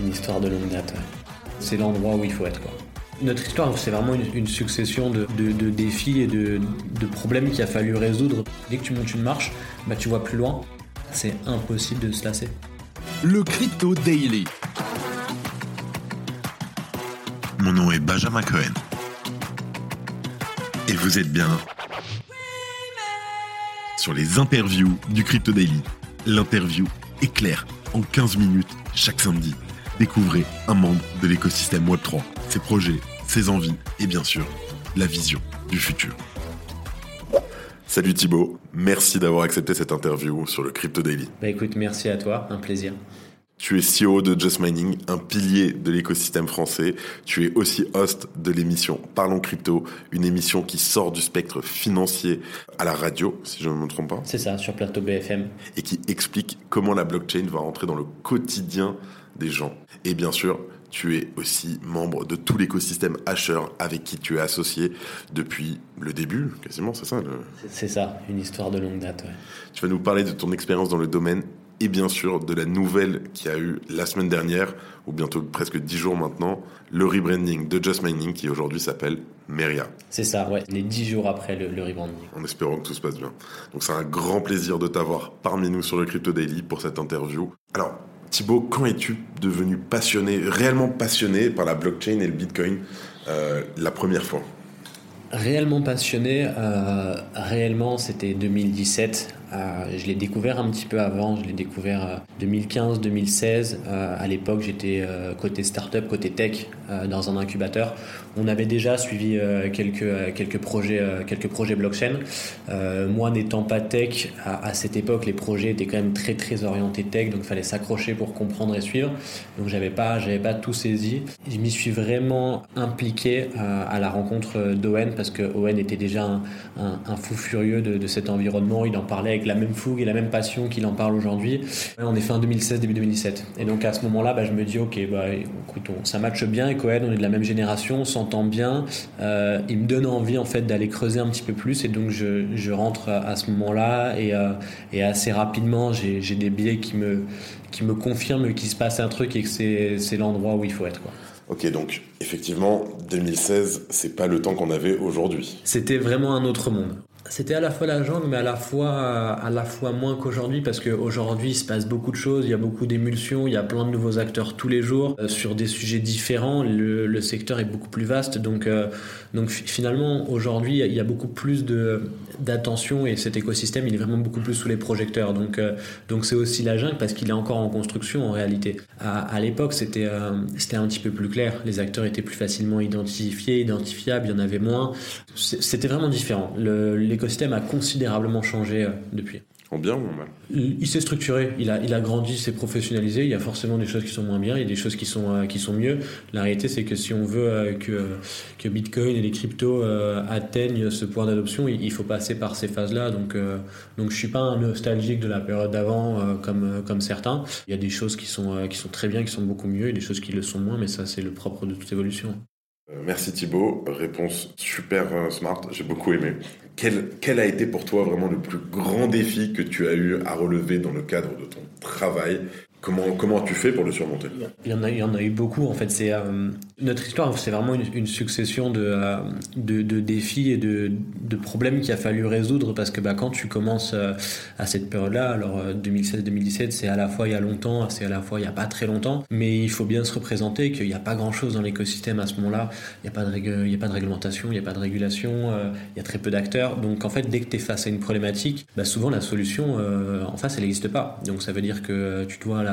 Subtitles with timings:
[0.00, 0.94] Une histoire de longue date,
[1.60, 2.70] C'est l'endroit où il faut être, quoi.
[3.20, 5.26] Notre histoire, c'est vraiment une, succession de,
[5.70, 6.60] défis et de,
[7.10, 8.44] problèmes qu'il a fallu résoudre.
[8.70, 9.52] Dès que tu montes une marche,
[9.88, 10.60] bah, tu vois plus loin.
[11.10, 12.48] C'est impossible de se lasser.
[13.24, 14.44] Le Crypto Daily.
[17.58, 18.72] Mon nom est Benjamin Cohen.
[20.86, 21.50] Et vous êtes bien
[23.96, 25.82] sur les interviews du Crypto Daily.
[26.24, 26.86] L'interview
[27.20, 29.54] est claire en 15 minutes chaque samedi.
[29.98, 34.46] Découvrez un membre de l'écosystème Web3, ses projets, ses envies et bien sûr
[34.96, 36.16] la vision du futur.
[37.84, 41.28] Salut Thibaut, merci d'avoir accepté cette interview sur le Crypto Daily.
[41.40, 42.92] Bah écoute, merci à toi, un plaisir.
[43.56, 46.94] Tu es CEO de Just Mining, un pilier de l'écosystème français.
[47.24, 52.40] Tu es aussi host de l'émission Parlons Crypto, une émission qui sort du spectre financier
[52.78, 54.20] à la radio, si je ne me trompe pas.
[54.22, 55.48] C'est ça, sur plateau BFM.
[55.76, 58.94] Et qui explique comment la blockchain va rentrer dans le quotidien
[59.38, 59.74] des gens.
[60.08, 60.58] Et bien sûr,
[60.88, 64.92] tu es aussi membre de tout l'écosystème Asher avec qui tu es associé
[65.34, 67.20] depuis le début, quasiment, c'est ça
[67.68, 69.22] C'est ça, une histoire de longue date.
[69.74, 71.42] Tu vas nous parler de ton expérience dans le domaine
[71.80, 74.74] et bien sûr de la nouvelle qui a eu la semaine dernière,
[75.06, 79.88] ou bientôt presque dix jours maintenant, le rebranding de Just Mining qui aujourd'hui s'appelle Meria.
[80.08, 82.14] C'est ça, ouais, les dix jours après le, le, rebranding.
[82.34, 83.34] En espérant que tout se passe bien.
[83.74, 86.98] Donc c'est un grand plaisir de t'avoir parmi nous sur le Crypto Daily pour cette
[86.98, 87.52] interview.
[87.74, 87.98] Alors,
[88.30, 92.78] Thibaut, quand es-tu devenu passionné, réellement passionné par la blockchain et le Bitcoin
[93.28, 94.42] euh, la première fois?
[95.30, 101.44] Réellement passionné, euh, réellement c'était 2017 euh, je l'ai découvert un petit peu avant, je
[101.44, 103.74] l'ai découvert 2015-2016.
[103.74, 105.06] Euh, euh, à l'époque, j'étais
[105.40, 106.66] côté startup, côté tech,
[107.08, 107.94] dans un incubateur.
[108.36, 109.38] On avait déjà suivi
[109.72, 112.18] quelques, quelques, projets, quelques projets blockchain.
[113.08, 117.04] moi, n'étant pas tech, à, cette époque, les projets étaient quand même très très orientés
[117.04, 119.10] tech, donc il fallait s'accrocher pour comprendre et suivre.
[119.58, 121.22] Donc j'avais pas, j'avais pas tout saisi.
[121.50, 126.40] Je m'y suis vraiment impliqué à la rencontre d'Owen parce que Owen était déjà
[126.78, 128.84] un, fou furieux de, cet environnement.
[128.84, 131.62] Il en parlait avec la même fougue et la même passion qu'il en parle aujourd'hui.
[131.98, 133.44] On est fin 2016, début 2017.
[133.58, 135.24] Et donc à ce moment-là, bah, je me dis, ok, bah,
[136.04, 138.86] ça matche bien et Cohen, on est de la même génération, on s'entend bien.
[139.20, 142.10] Euh, il me donne envie en fait d'aller creuser un petit peu plus et donc
[142.10, 144.52] je, rentre à ce moment-là et, euh,
[145.02, 147.24] assez rapidement, j'ai des billets qui me,
[147.72, 150.86] qui me confirment qu'il se passe un truc et que c'est l'endroit où il faut
[150.86, 151.00] être.
[151.48, 155.58] Ok, donc effectivement, 2016, c'est pas le temps qu'on avait aujourd'hui.
[155.64, 156.96] C'était vraiment un autre monde.
[157.30, 160.60] C'était à la fois la jungle, mais à la fois, à la fois moins qu'aujourd'hui,
[160.60, 163.56] parce qu'aujourd'hui, il se passe beaucoup de choses, il y a beaucoup d'émulsions, il y
[163.56, 167.58] a plein de nouveaux acteurs tous les jours, euh, sur des sujets différents, le, secteur
[167.58, 168.86] est beaucoup plus vaste, donc, euh,
[169.34, 171.64] donc finalement, aujourd'hui, il y a beaucoup plus
[172.38, 175.76] d'attention, et cet écosystème, il est vraiment beaucoup plus sous les projecteurs, donc euh,
[176.08, 178.76] donc c'est aussi la jungle, parce qu'il est encore en construction, en réalité.
[179.00, 180.08] À, l'époque, c'était
[180.56, 184.34] c'était un petit peu plus clair, les acteurs étaient plus facilement identifiés, identifiables, il y
[184.34, 184.92] en avait moins,
[185.34, 186.52] c'était vraiment différent.
[187.18, 189.42] L'écosystème a considérablement changé euh, depuis.
[189.70, 193.24] En bien ou en mal Il, s'est structuré, il a, il a grandi, s'est professionnalisé.
[193.24, 194.96] Il y a forcément des choses qui sont moins bien, il y a des choses
[194.96, 195.98] qui sont, euh, qui sont mieux.
[196.32, 198.16] La réalité, c'est que si on veut euh, que,
[198.58, 203.10] que Bitcoin et les cryptos atteignent ce point d'adoption, il, faut passer par ces phases-là.
[203.10, 203.36] Donc,
[203.98, 207.44] donc je suis pas un nostalgique de la période d'avant comme, comme certains.
[207.66, 209.88] Il y a des choses qui sont, qui sont très bien, qui sont beaucoup mieux,
[209.88, 212.34] et des choses qui le sont moins, mais ça, c'est le propre de toute évolution.
[213.04, 216.34] Merci Thibaut, réponse super smart, j'ai beaucoup aimé.
[216.74, 220.22] Quel, quel, a été pour toi vraiment le plus grand défi que tu as eu
[220.24, 222.40] à relever dans le cadre de ton travail?
[222.80, 224.28] Comment, comment tu fais pour le surmonter?
[224.64, 225.90] Il y, en a, il y en a eu beaucoup en fait.
[225.90, 226.50] C'est euh,
[226.80, 229.16] notre histoire, c'est vraiment une, succession de, euh,
[229.56, 233.30] de, de, défis et de, de problèmes qu'il a fallu résoudre parce que bah, quand
[233.30, 234.12] tu commences euh,
[234.58, 238.08] à cette période-là, alors 2016-2017, c'est à la fois il y a longtemps, c'est à
[238.08, 240.86] la fois il y a pas très longtemps, mais il faut bien se représenter qu'il
[240.86, 242.70] n'y a pas grand-chose dans l'écosystème à ce moment-là.
[243.02, 245.50] Il n'y a y a pas de réglementation, il n'y a pas de régulation,
[245.94, 246.76] il y a très peu d'acteurs.
[246.76, 249.78] Donc en fait, dès que tu es face à une problématique, bah, souvent la solution
[250.26, 251.20] en face, elle n'existe pas.
[251.26, 252.64] Donc ça veut dire que tu dois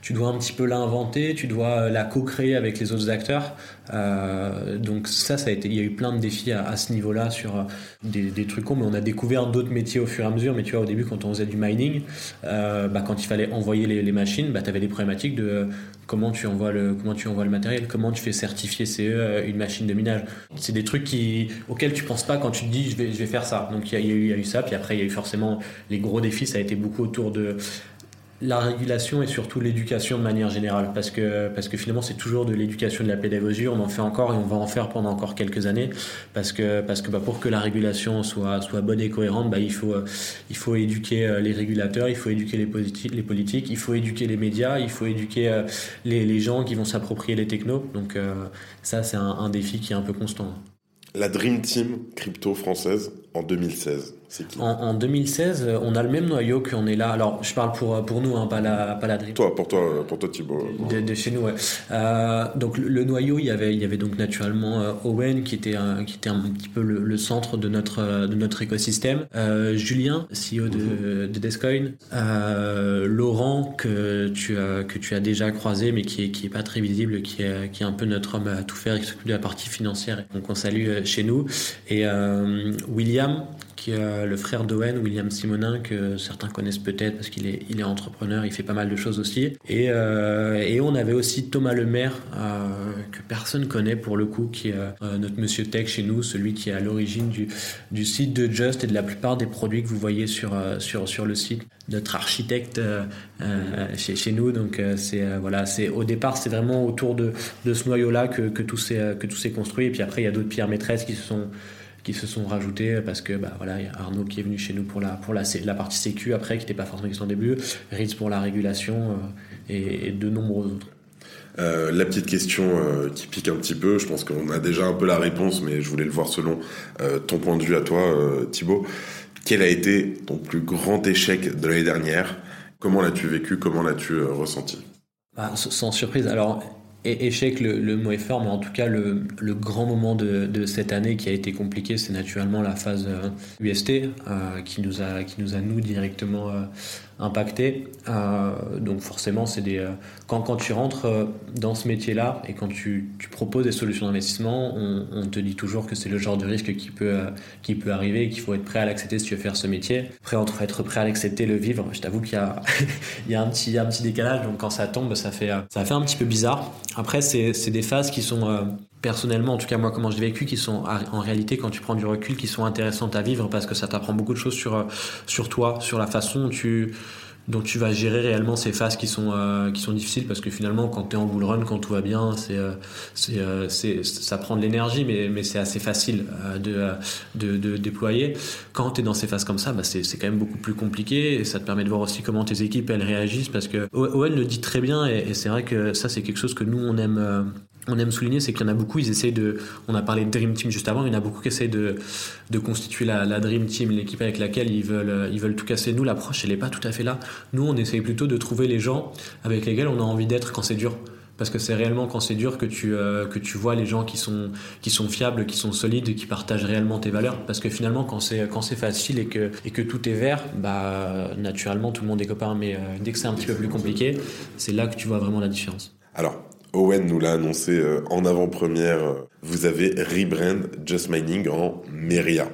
[0.00, 3.49] tu dois un petit peu l'inventer, tu dois la co-créer avec les autres acteurs.
[3.92, 6.92] Euh, donc ça, ça a été, il y a eu plein de défis à, ce
[6.92, 7.62] niveau-là sur euh,
[8.02, 10.54] des, trucs mais on a découvert d'autres métiers au fur et à mesure.
[10.54, 12.02] Mais tu vois, au début, quand on faisait du mining,
[12.44, 15.68] euh, bah, quand il fallait envoyer les, machines, bah, tu avais des problématiques de
[16.06, 19.56] comment tu envoies le comment tu envoies le matériel, comment tu fais certifier CE une
[19.56, 20.22] machine de minage.
[20.56, 23.44] C'est des trucs qui auxquels tu penses pas quand tu te dis je vais faire
[23.44, 23.68] ça.
[23.72, 25.98] Donc a, il y a eu ça, puis après il y a eu forcément les
[25.98, 26.46] gros défis.
[26.46, 27.56] Ça a été beaucoup autour de
[28.42, 32.46] la régulation et surtout l'éducation de manière générale, parce que, parce que finalement c'est toujours
[32.46, 35.10] de l'éducation de la pédagogie, on en fait encore et on va en faire pendant
[35.10, 35.90] encore quelques années,
[36.32, 39.58] parce que, parce que bah, pour que la régulation soit, soit bonne et cohérente, bah,
[39.58, 39.94] il, faut,
[40.48, 44.36] il faut éduquer euh, les régulateurs, il faut éduquer les, politiques, il faut éduquer les
[44.36, 45.62] médias, il faut éduquer euh,
[46.04, 48.46] les, gens qui vont s'approprier les technos, donc euh,
[48.82, 50.54] ça c'est un défi qui est un peu constant.
[51.14, 54.14] La Dream Team crypto française en 2016
[54.58, 57.10] en, 2016, euh, on a le même noyau qu'on est là.
[57.10, 59.34] Alors, je parle pour, pour nous, hein, pas, la, pas la Dream.
[59.34, 60.68] Toi, pour toi, pour toi Thibaut.
[60.88, 61.54] De, chez nous, ouais.
[61.90, 65.56] Euh, donc, le, noyau, il y avait, il y avait donc naturellement euh, Owen, qui
[65.56, 69.26] était, un, qui était un petit peu le, centre de notre, de notre écosystème.
[69.74, 71.32] Julien, CEO de, mhm.
[71.32, 71.92] de Descoin.
[73.06, 76.62] Laurent, que tu, as, que tu as déjà croisé, mais qui est, qui est pas
[76.62, 79.26] très visible, qui est, qui est un peu notre homme à tout faire, qui s'occupe
[79.26, 80.24] de la partie financière.
[80.34, 81.46] Donc, on salue chez nous.
[81.88, 82.04] Et
[82.88, 83.44] William,
[83.76, 87.80] qui est le frère d'Owen, William Simonin, que certains connaissent peut-être parce qu'il est, il
[87.80, 89.56] est entrepreneur, il fait pas mal de choses aussi.
[89.68, 92.68] Et, euh, et on avait aussi Thomas Lemaire, euh,
[93.10, 96.52] que personne connaît pour le coup, qui est euh, notre monsieur tech chez nous, celui
[96.52, 97.48] qui est à l'origine du,
[97.90, 101.08] du site de Just et de la plupart des produits que vous voyez sur, sur,
[101.08, 101.62] sur le site.
[101.88, 102.80] Notre architecte
[103.96, 104.52] chez, chez nous.
[104.52, 107.32] Donc c'est voilà, c'est au départ c'est vraiment autour de,
[107.64, 109.86] de ce noyau-là que tout s'est que tout s'est construit.
[109.86, 111.48] Et puis après il y a d'autres pierres maîtresses qui se sont
[112.02, 114.72] qui se sont rajoutés parce que bah, voilà, y a Arnaud qui est venu chez
[114.72, 117.28] nous pour la, pour la, la partie sécu après, qui n'était pas forcément question au
[117.28, 117.56] début,
[117.92, 119.14] Ritz pour la régulation euh,
[119.68, 120.88] et, de nombreux autres.
[121.58, 124.86] Euh, la petite question euh, qui pique un petit peu, je pense qu'on a déjà
[124.86, 126.60] un peu la réponse, mais je voulais le voir selon
[127.26, 128.16] ton point de vue à toi,
[128.50, 128.86] Thibaut.
[129.44, 132.36] Quel a été ton plus grand échec de l'année dernière?
[132.78, 133.58] Comment l'as-tu vécu?
[133.58, 134.78] Comment l'as-tu ressenti?
[135.36, 136.26] Bah, Sans surprise.
[136.26, 136.62] Alors,
[137.04, 139.24] échec, le, mot est fort, mais en tout cas, le,
[139.54, 143.08] grand moment de, cette année qui a été compliqué, c'est naturellement la phase
[143.60, 146.62] UST, euh, qui, nous a, qui nous a, nous, directement euh,
[147.20, 147.88] impacté.
[148.08, 149.90] Euh, donc forcément, c'est des euh,
[150.26, 151.24] quand, quand tu rentres euh,
[151.54, 155.54] dans ce métier-là et quand tu, tu proposes des solutions d'investissement, on, on, te dit
[155.54, 157.18] toujours que c'est le genre de risque qui peut
[157.62, 159.66] qui peut arriver et qu'il faut être prêt à l'accepter si tu veux faire ce
[159.66, 160.10] métier.
[160.20, 162.56] Après, entre être prêt à l'accepter, le vivre, je t'avoue qu'il y a
[163.26, 164.44] il y a un petit un petit décalage.
[164.44, 166.72] Donc quand ça tombe, ça fait ça fait un petit peu bizarre.
[166.96, 168.66] Après, c'est c'est des phases qui sont
[169.02, 171.80] personnellement, en tout cas moi comment je l'ai vécu, qui sont en réalité quand tu
[171.80, 174.54] prends du recul, qui sont intéressantes à vivre parce que ça t'apprend beaucoup de choses
[174.54, 174.86] sur
[175.26, 176.94] sur toi, sur la façon dont tu
[177.48, 180.50] donc tu vas gérer réellement ces phases qui sont euh, qui sont difficiles parce que
[180.50, 182.72] finalement quand tu es en bull run quand tout va bien c'est euh,
[183.30, 186.26] euh, c'est ça prend de l'énergie mais mais c'est assez facile
[186.62, 186.90] de,
[187.34, 188.36] de, de déployer.
[188.72, 190.74] Quand tu es dans ces phases comme ça bah c'est c'est quand même beaucoup plus
[190.74, 193.88] compliqué et ça te permet de voir aussi comment tes équipes elles réagissent parce que
[193.92, 196.64] Owen le dit très bien et, et c'est vrai que ça c'est quelque chose que
[196.64, 197.52] nous on aime
[197.90, 199.58] on aime souligner, c'est qu'il y en a beaucoup, ils essayent de.
[199.88, 201.68] On a parlé de Dream Team juste avant, il y en a beaucoup qui essayent
[201.68, 201.96] de,
[202.50, 205.92] de constituer la, la Dream Team, l'équipe avec laquelle ils veulent, ils veulent tout casser.
[205.92, 207.18] Nous, l'approche, elle n'est pas tout à fait là.
[207.52, 209.12] Nous, on essaye plutôt de trouver les gens
[209.44, 210.96] avec lesquels on a envie d'être quand c'est dur.
[211.36, 214.04] Parce que c'est réellement quand c'est dur que tu, euh, que tu vois les gens
[214.04, 214.50] qui sont,
[214.82, 217.46] qui sont fiables, qui sont solides, qui partagent réellement tes valeurs.
[217.46, 220.44] Parce que finalement, quand c'est, quand c'est facile et que, et que tout est vert,
[220.58, 222.54] bah, naturellement, tout le monde est copain.
[222.54, 224.18] Mais euh, dès que c'est un petit peu plus compliqué,
[224.58, 225.96] c'est là que tu vois vraiment la différence.
[226.14, 228.98] Alors, Owen nous l'a annoncé euh, en avant-première.
[229.42, 232.48] Vous avez rebrand Just Mining en Meria.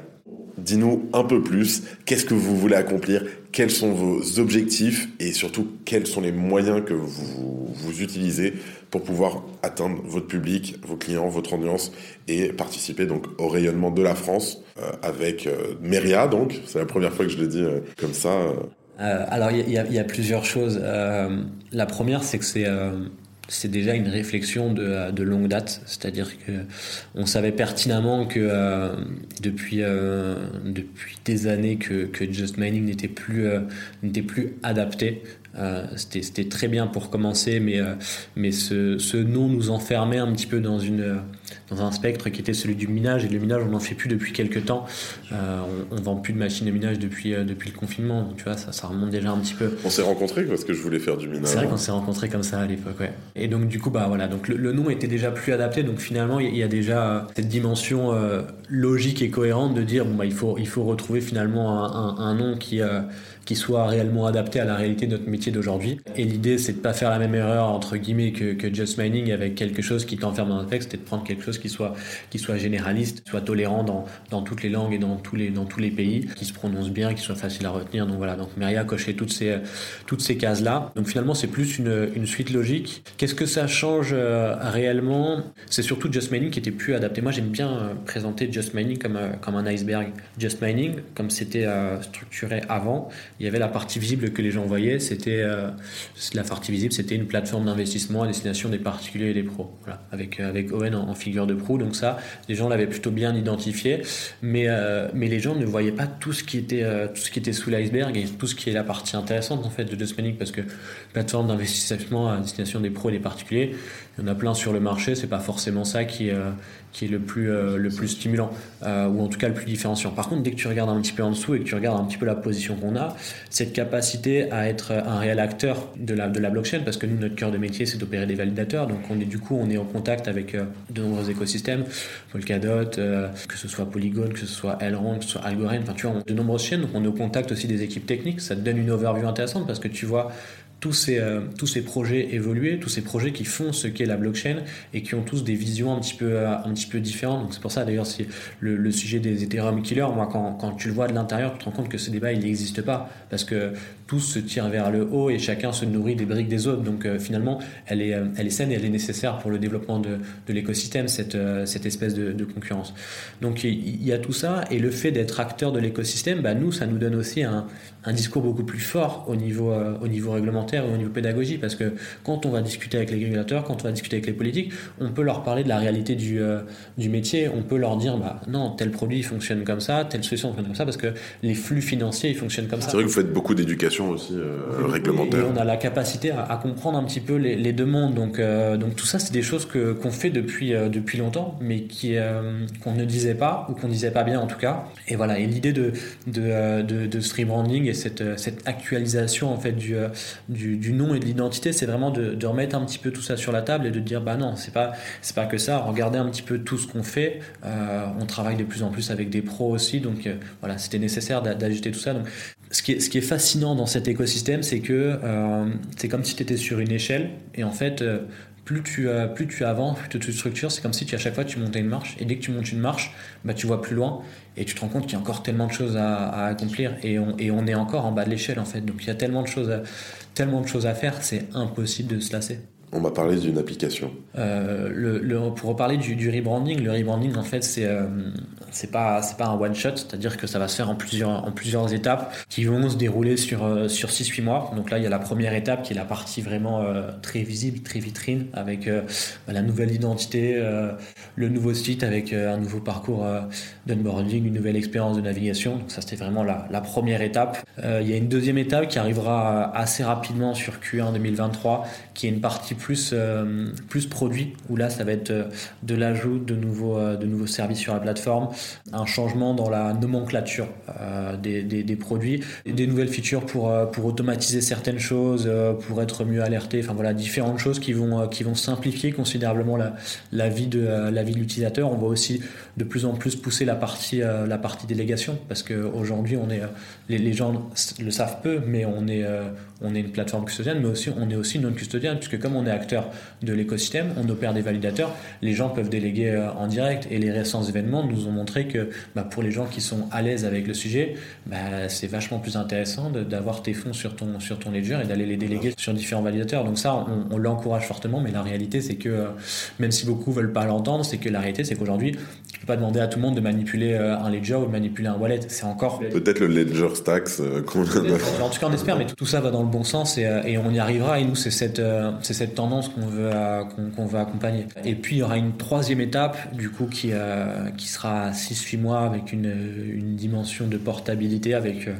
[0.56, 5.68] Dis-nous un peu plus, qu'est-ce que vous voulez accomplir, quels sont vos objectifs et surtout
[5.84, 8.54] quels sont les moyens que vous, vous utilisez
[8.90, 11.92] pour pouvoir atteindre votre public, vos clients, votre audience
[12.26, 16.86] et participer donc au rayonnement de la France euh, avec euh, Meria donc, c'est la
[16.86, 17.64] première fois que je le dis
[17.98, 18.34] comme ça.
[18.98, 20.80] alors il y, a plusieurs choses.
[20.80, 22.66] la première c'est que c'est
[23.48, 26.52] c'est déjà une réflexion de, de longue date, c'est-à-dire que
[27.14, 28.94] on savait pertinemment que euh,
[29.40, 33.60] depuis euh, depuis des années que, Just Mining n'était plus euh,
[34.62, 35.22] adapté
[35.96, 37.94] c'était très bien pour commencer, mais, euh,
[38.36, 41.18] mais ce, ce, nom nous enfermait un petit peu dans, une,
[41.70, 43.24] dans un spectre qui était celui du minage.
[43.24, 44.84] Et le minage, on n'en fait plus depuis quelques temps.
[45.32, 45.60] Euh,
[45.90, 48.22] on, on vend plus de machines de minage depuis, depuis le confinement.
[48.22, 49.76] Donc, tu vois, ça, ça remonte déjà un petit peu.
[49.84, 51.46] On s'est rencontrés parce que je voulais faire du minage.
[51.46, 53.12] C'est vrai qu'on s'est rencontrés comme ça à l'époque, ouais.
[53.34, 54.28] Et donc, du coup, bah voilà.
[54.28, 55.82] Donc, le, nom était déjà plus adapté.
[55.82, 58.12] Donc, finalement, il y, a déjà cette dimension
[58.68, 62.26] logique et cohérente de dire, bon, bah, il faut, il faut retrouver finalement un, un,
[62.26, 62.80] un nom qui
[63.46, 66.00] qui soit réellement adapté à la réalité de notre métier d'aujourd'hui.
[66.16, 69.54] Et l'idée, c'est de pas faire la même erreur entre guillemets que, just mining avec
[69.54, 71.94] quelque chose qui t'enferme dans un texte, et de prendre quelque chose qui soit
[72.28, 75.64] qui soit généraliste, soit tolérant dans, dans toutes les langues et dans tous les dans
[75.64, 78.06] tous les pays, qui se prononce bien, qui soit facile à retenir.
[78.06, 79.56] Donc voilà, donc Meria coché toutes ces
[80.06, 80.92] toutes ces cases là.
[80.96, 83.04] Donc finalement, c'est plus une, une suite logique.
[83.16, 85.42] Qu'est-ce que ça change euh, réellement?
[85.70, 87.22] C'est surtout just mining qui était plus adapté.
[87.22, 90.08] Moi, j'aime bien euh, présenter just mining comme euh, comme un iceberg.
[90.38, 91.66] Just mining, comme c'était
[92.02, 93.08] structuré avant,
[93.40, 95.44] il y avait la partie visible que les gens voyaient, c'était
[96.34, 100.02] la partie visible, c'était une plateforme d'investissement à destination des particuliers et des pros, voilà,
[100.10, 101.78] avec avec Owen en, figure de proue.
[101.78, 104.02] Donc ça, les gens l'avaient plutôt bien identifié,
[104.42, 104.66] mais
[105.14, 107.70] mais les gens ne voyaient pas tout ce qui était tout ce qui était sous
[107.70, 110.62] l'iceberg et tout ce qui est la partie intéressante en fait de Just parce que
[111.12, 113.74] plateforme d'investissement à destination des pros et des particuliers,
[114.18, 116.50] il y en a plein sur le marché, c'est pas forcément ça qui, euh,
[117.02, 118.50] est le plus, euh, stimulant,
[118.82, 120.10] euh, ou en tout cas le plus différenciant.
[120.10, 122.00] Par contre, dès que tu regardes un petit peu en dessous et que tu regardes
[122.00, 123.14] un petit peu la position qu'on a,
[123.50, 127.18] cette capacité à être un réel acteur de la, de la blockchain, parce que nous,
[127.18, 129.76] notre cœur de métier, c'est d'opérer des validateurs, donc on est du coup, on est
[129.76, 131.84] en contact avec de nombreux écosystèmes,
[132.32, 136.06] Polkadot, que ce soit Polygon, que ce soit Elrond, que ce soit Algorand, enfin tu
[136.06, 138.60] vois, de nombreuses chaînes, donc on est au contact aussi des équipes techniques, ça te
[138.60, 140.32] donne une overview intéressante parce que tu vois
[140.80, 144.16] tous ces, euh, tous ces projets évoluer, tous ces projets qui font ce qu'est la
[144.16, 144.58] blockchain
[144.92, 147.54] et qui ont tous des visions un petit peu, euh, un petit peu différentes.
[147.54, 148.26] C'est pour ça d'ailleurs si
[148.60, 151.64] le, sujet des Ethereum killers, moi quand, quand tu le vois de l'intérieur, tu te
[151.64, 153.72] rends compte que ce débat il n'existe pas parce que
[154.06, 156.82] tous se tirent vers le haut et chacun se nourrit des briques des autres.
[156.82, 159.98] Donc euh, finalement, elle est, elle est saine et elle est nécessaire pour le développement
[159.98, 162.94] de, de l'écosystème, cette, cette espèce de, de concurrence.
[163.40, 166.70] Donc il y, a tout ça et le fait d'être acteur de l'écosystème, bah, nous,
[166.70, 167.66] ça nous donne aussi un,
[168.04, 171.94] un discours beaucoup plus fort au niveau, au niveau réglementaire au niveau pédagogie, parce que
[172.24, 175.10] quand on va discuter avec les régulateurs, quand on va discuter avec les politiques, on
[175.10, 176.60] peut leur parler de la réalité du, euh,
[176.98, 180.48] du métier, on peut leur dire, bah, non, tel produit fonctionne comme ça, telle solution
[180.48, 181.08] fonctionne comme ça, parce que
[181.42, 182.88] les flux financiers, ils fonctionnent comme ça.
[182.90, 185.40] C'est vrai que vous faites beaucoup d'éducation aussi euh, réglementaire.
[185.40, 188.76] Et on a la capacité à, comprendre un petit peu les, les demandes, donc, euh,
[188.76, 192.16] donc tout ça, c'est des choses que, qu'on fait depuis, depuis longtemps, mais qui,
[192.82, 194.84] qu'on ne disait pas, ou qu'on disait pas bien en tout cas.
[195.08, 195.92] Et voilà, et l'idée de,
[196.26, 199.94] de, de, de stream branding et cette, cette actualisation en fait du,
[200.48, 200.55] du,
[200.92, 203.62] nom et de l'identité, c'est vraiment de, remettre un petit peu tout ça sur la
[203.62, 205.78] table et de dire bah non, c'est pas c'est pas que ça.
[205.78, 207.40] Regardez un petit peu tout ce qu'on fait.
[207.64, 210.98] Euh, on travaille de plus en plus avec des pros aussi, donc euh, voilà, c'était
[210.98, 212.14] nécessaire d'ajouter tout ça.
[212.14, 212.26] Donc,
[212.70, 216.24] ce qui, est, ce qui est fascinant dans cet écosystème, c'est que euh, c'est comme
[216.24, 218.02] si tu étais sur une échelle et en fait
[218.66, 221.44] plus tu, plus tu avances, plus tu structures, c'est comme si tu, à chaque fois
[221.44, 222.16] tu montais une marche.
[222.18, 224.20] Et dès que tu montes une marche, bah, tu vois plus loin
[224.56, 226.96] et tu te rends compte qu'il y a encore tellement de choses à, accomplir.
[227.02, 228.80] Et on, et on, est encore en bas de l'échelle en fait.
[228.80, 229.82] Donc il y a tellement de choses à,
[230.34, 232.58] tellement de choses à faire, c'est impossible de se lasser.
[232.92, 234.12] On m'a parlé d'une application.
[234.38, 238.06] Euh, pour reparler du, rebranding, le rebranding en fait c'est euh,
[238.92, 241.50] pas c'est pas un one shot, c'est-à-dire que ça va se faire en plusieurs en
[241.52, 244.72] plusieurs étapes qui vont se dérouler sur euh, sur 6 8 mois.
[244.76, 247.42] Donc là, il y a la première étape qui est la partie vraiment euh, très
[247.42, 249.02] visible, très vitrine avec euh,
[249.48, 250.62] la nouvelle identité,
[251.36, 253.26] le nouveau site avec un nouveau parcours
[253.86, 255.76] d'onboarding, une nouvelle expérience de navigation.
[255.76, 257.58] Donc ça c'était vraiment la, la première étape.
[257.78, 262.30] il y a une deuxième étape qui arrivera assez rapidement sur Q1 2023 qui est
[262.30, 263.14] une partie plus
[263.88, 265.32] plus produit où là ça va être
[265.82, 268.48] de l'ajout de nouveaux de nouveaux services sur la plateforme,
[268.92, 270.68] un changement dans la nomenclature
[271.00, 276.00] euh, des, des, produits, des nouvelles features pour, euh, pour automatiser certaines choses, euh, pour
[276.02, 279.76] être mieux alerté, enfin voilà, différentes choses qui vont, qui vont simplifier considérablement
[280.32, 281.90] la, vie de la vie de l'utilisateur.
[281.90, 282.40] On va aussi
[282.76, 286.62] de plus en plus pousser la partie, la partie délégation parce qu'aujourd'hui, on est,
[287.08, 287.70] les, gens
[288.02, 289.24] le savent peu, mais on est,
[289.80, 292.65] on est une plateforme custodienne, mais aussi on est aussi non custodienne, puisque comme on
[292.66, 293.10] est acteur
[293.42, 297.62] de l'écosystème, on opère des validateurs, les gens peuvent déléguer en direct et les récents
[297.62, 300.74] événements nous ont montré que bah, pour les gens qui sont à l'aise avec le
[300.74, 301.14] sujet,
[301.46, 305.36] bah, c'est vachement plus intéressant d'avoir tes fonds sur ton, sur ledger et d'aller les
[305.36, 306.64] déléguer sur différents validateurs.
[306.64, 309.28] Donc ça, on, l'encourage fortement, mais la réalité, c'est que, euh,
[309.78, 312.16] même si beaucoup veulent pas l'entendre, c'est que la réalité, c'est qu'aujourd'hui,
[312.56, 314.70] tu peux pas demander à tout le monde de manipuler euh, un ledger ou de
[314.70, 315.40] manipuler un wallet.
[315.48, 315.98] C'est encore...
[315.98, 319.50] Peut-être le ledger stacks euh, qu'on En tout cas, on espère, mais tout ça va
[319.50, 321.20] dans le bon sens et, et on y arrivera.
[321.20, 321.82] Et nous, c'est cette,
[322.22, 323.30] c'est cette tendance qu'on veut,
[323.94, 324.66] qu'on veut accompagner.
[324.86, 327.12] Et puis, il y aura une troisième étape, du coup, qui,
[327.76, 329.52] qui sera 6-8 mois avec une,
[329.94, 331.94] une, dimension de portabilité, avec, euh,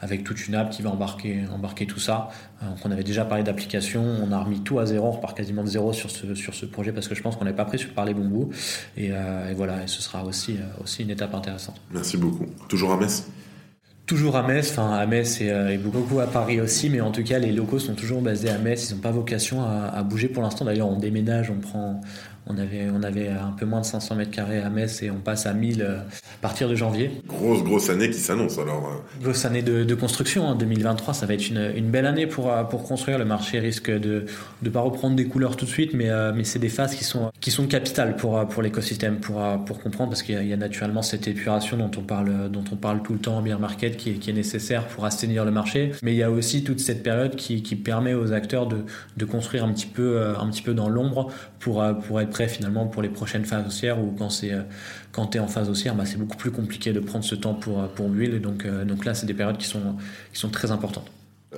[0.00, 2.28] avec toute une app qui va embarquer, embarquer tout ça.
[2.62, 5.62] Euh, on avait déjà parlé d'application, on a remis tout à zéro, on repart quasiment
[5.62, 7.78] de zéro sur ce, sur ce projet parce que je pense qu'on n'est pas pris
[7.78, 8.50] sur parler bon bout.
[8.96, 11.80] Et, euh, et, voilà, et ce sera aussi, aussi une étape intéressante.
[11.92, 12.46] Merci beaucoup.
[12.68, 13.26] Toujours à Metz?
[14.04, 17.38] Toujours à Metz, enfin à Metz et, beaucoup à Paris aussi, mais en tout cas
[17.38, 20.42] les locaux sont toujours basés à Metz, ils n'ont pas vocation à, à bouger pour
[20.42, 20.64] l'instant.
[20.64, 22.00] D'ailleurs on déménage, on prend,
[22.46, 25.20] on avait, on avait un peu moins de 500 mètres carrés à Metz et on
[25.20, 27.10] passe à 1000 euh, à partir de janvier.
[27.26, 28.88] Grosse, grosse année qui s'annonce alors.
[28.88, 29.22] Euh.
[29.22, 30.46] Grosse année de, construction.
[30.46, 30.56] en hein.
[30.56, 33.18] 2023, ça va être une, une, belle année pour, euh, pour construire.
[33.18, 34.26] Le marché risque de
[34.62, 37.30] ne pas reprendre des couleurs tout de suite, mais, mais c'est des phases qui sont,
[37.40, 41.28] qui sont capitales pour, pour l'écosystème, pour, pour comprendre, parce qu'il y, a naturellement cette
[41.28, 44.10] épuration dont on parle, dont on parle tout le temps en bear market trade qui
[44.10, 45.92] est, qui est, nécessaire pour assainir le marché.
[46.02, 48.78] Mais il y a aussi toute cette période qui, qui permet aux acteurs de,
[49.16, 51.28] de, construire un petit peu, un petit peu dans l'ombre
[51.60, 54.52] pour, pour être prêt finalement pour les prochaines phases haussières ou quand c'est
[55.12, 57.54] quand tu es en phase haussière, bah, c'est beaucoup plus compliqué de prendre ce temps
[57.54, 58.40] pour, pour build.
[58.40, 59.96] Donc, donc là, c'est des périodes qui sont,
[60.32, 61.10] qui sont très importantes.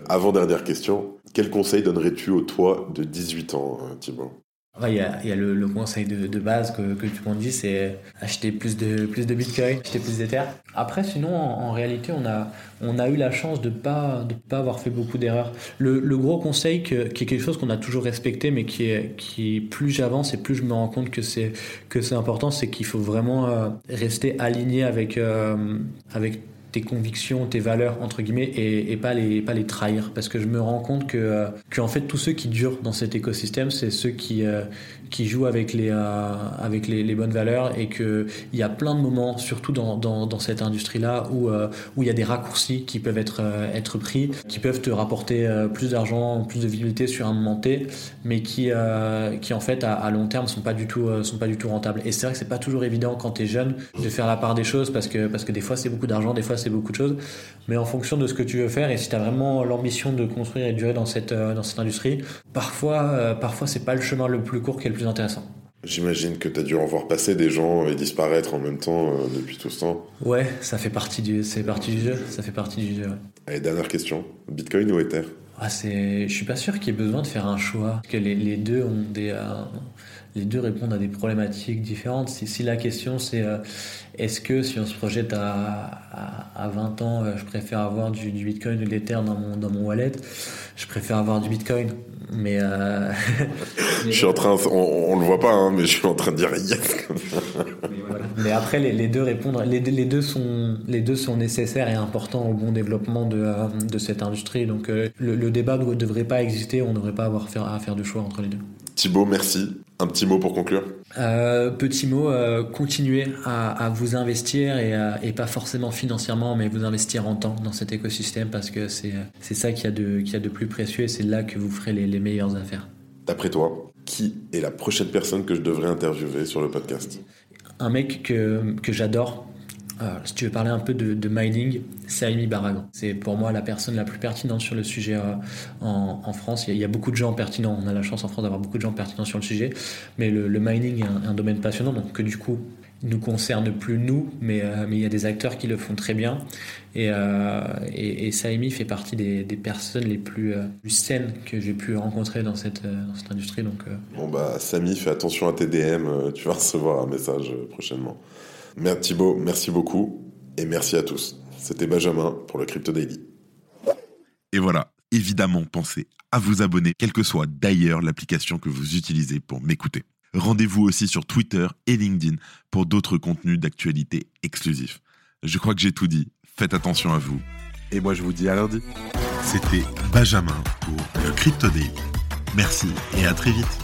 [0.08, 4.43] Avant dernière question, quel conseil donnerais-tu au toi de 18 ans, Thibaut?
[4.82, 8.50] Il y a, le, le, conseil de, base que, que tu m'en dis, c'est acheter
[8.50, 10.42] plus de, plus de Bitcoin, acheter plus d'Ether.
[10.74, 12.48] Après, sinon, en, réalité, on a,
[12.82, 15.52] on a eu la chance de pas, de pas avoir fait beaucoup d'erreurs.
[15.78, 19.14] Le, le, gros conseil, qui est quelque chose qu'on a toujours respecté, mais qui est,
[19.16, 21.52] qui plus j'avance et plus je me rends compte que c'est,
[21.88, 25.78] que c'est important, c'est qu'il faut vraiment euh, rester aligné avec, euh,
[26.12, 26.40] avec
[26.74, 30.10] tes convictions, tes valeurs entre guillemets et, pas les pas les trahir.
[30.12, 32.78] Parce que je me rends compte que euh, que en fait tous ceux qui durent
[32.82, 34.62] dans cet écosystème c'est ceux qui euh,
[35.08, 38.96] qui jouent avec les euh, avec les, bonnes valeurs et que il y a plein
[38.96, 41.48] de moments surtout dans, dans, cette industrie là où
[42.02, 43.40] il y a des raccourcis qui peuvent être
[43.72, 47.86] être pris qui peuvent te rapporter plus d'argent plus de visibilité sur un moment T
[48.24, 48.70] mais qui
[49.40, 52.02] qui en fait à, long terme sont pas du tout sont pas du tout rentables.
[52.04, 54.36] Et c'est vrai que c'est pas toujours évident quand tu es jeune de faire la
[54.36, 56.70] part des choses parce que parce que des fois c'est beaucoup d'argent des fois c'est
[56.70, 57.16] beaucoup de choses.
[57.68, 60.12] Mais en fonction de ce que tu veux faire et si tu as vraiment l'ambition
[60.12, 63.84] de construire et de durer dans cette, euh, dans cette industrie, parfois, euh, parfois c'est
[63.84, 65.44] pas le chemin le plus court qui est le plus intéressant.
[65.82, 69.12] J'imagine que tu as dû en voir passer des gens et disparaître en même temps
[69.12, 70.06] euh, depuis tout ce temps.
[70.24, 72.16] Ouais, ça fait partie du, c'est partie du jeu.
[72.30, 73.08] Ça fait partie du jeu.
[73.08, 73.16] Ouais.
[73.46, 74.24] Allez, dernière question.
[74.50, 75.22] Bitcoin ou Ether?
[75.58, 78.00] Ah, c'est, je suis pas sûr qu'il y ait besoin de faire un choix.
[78.02, 79.62] Parce que les, les deux ont des, euh,
[80.34, 82.28] les deux répondent à des problématiques différentes.
[82.28, 83.58] Si, si la question c'est euh,
[84.18, 88.10] est-ce que si on se projette à, à, à 20 ans, euh, je préfère avoir
[88.10, 90.12] du, du Bitcoin ou de l'Ether dans mon, dans mon wallet,
[90.76, 91.88] je préfère avoir du Bitcoin.
[92.32, 93.12] Mais, euh...
[94.04, 96.32] je suis en train, on, on le voit pas, hein, mais je suis en train
[96.32, 97.06] de dire yes.
[97.10, 98.24] mais, voilà.
[98.38, 101.94] mais après, les, les, deux répondent, les, les, deux sont, les deux sont nécessaires et
[101.94, 103.52] importants au bon développement de,
[103.86, 104.66] de cette industrie.
[104.66, 107.94] Donc le, le, débat ne devrait pas exister, on ne devrait pas avoir à faire
[107.94, 108.58] de choix entre les deux.
[108.94, 109.76] Thibaut, merci.
[109.98, 110.82] Un petit mot pour conclure
[111.18, 116.56] euh, Petit mot, euh, continuez à, à, vous investir et, à, et, pas forcément financièrement,
[116.56, 119.14] mais vous investir en temps dans cet écosystème parce que c'est
[119.54, 121.70] ça qu'il y, a de, y a de plus précieux et c'est là que vous
[121.70, 122.88] ferez les, les meilleures affaires.
[123.26, 127.20] D'après toi, qui est la prochaine personne que je devrais interviewer sur le podcast?
[127.78, 129.46] Un mec que, que j'adore,
[130.00, 132.88] alors, si tu veux parler un peu de, mining, Saimi Baragan.
[132.92, 135.34] C'est pour moi la personne la plus pertinente sur le sujet euh,
[135.80, 136.66] en, France.
[136.66, 137.78] Il y, a, il beaucoup de gens pertinents.
[137.82, 139.70] On a la chance en France d'avoir beaucoup de gens pertinents sur le sujet.
[140.18, 142.58] Mais le, mining est un, domaine passionnant, donc que du coup
[143.02, 146.14] nous concerne plus nous, mais, euh, il y a des acteurs qui le font très
[146.14, 146.38] bien.
[146.94, 147.60] Et, euh,
[147.94, 152.54] et, fait partie des, personnes les plus, euh, plus saines que j'ai pu rencontrer dans
[152.54, 153.62] cette, dans cette industrie.
[153.62, 153.82] Donc,
[154.16, 158.16] Bon bah Samy, fais attention à tes DM, tu vas recevoir un message prochainement.
[158.76, 161.40] Merci Thibaut, merci beaucoup et merci à tous.
[161.58, 163.20] C'était Benjamin pour le Crypto Daily.
[164.52, 169.38] Et voilà, évidemment, pensez à vous abonner, quelle que soit d'ailleurs l'application que vous utilisez
[169.38, 170.02] pour m'écouter.
[170.34, 172.36] Rendez-vous aussi sur Twitter et LinkedIn
[172.72, 175.00] pour d'autres contenus d'actualité exclusifs.
[175.44, 176.32] Je crois que j'ai tout dit.
[176.56, 177.40] Faites attention à vous.
[177.92, 178.80] Et moi, je vous dis à lundi.
[179.44, 181.90] C'était Benjamin pour le Crypto Daily.
[182.56, 183.83] Merci et à très vite.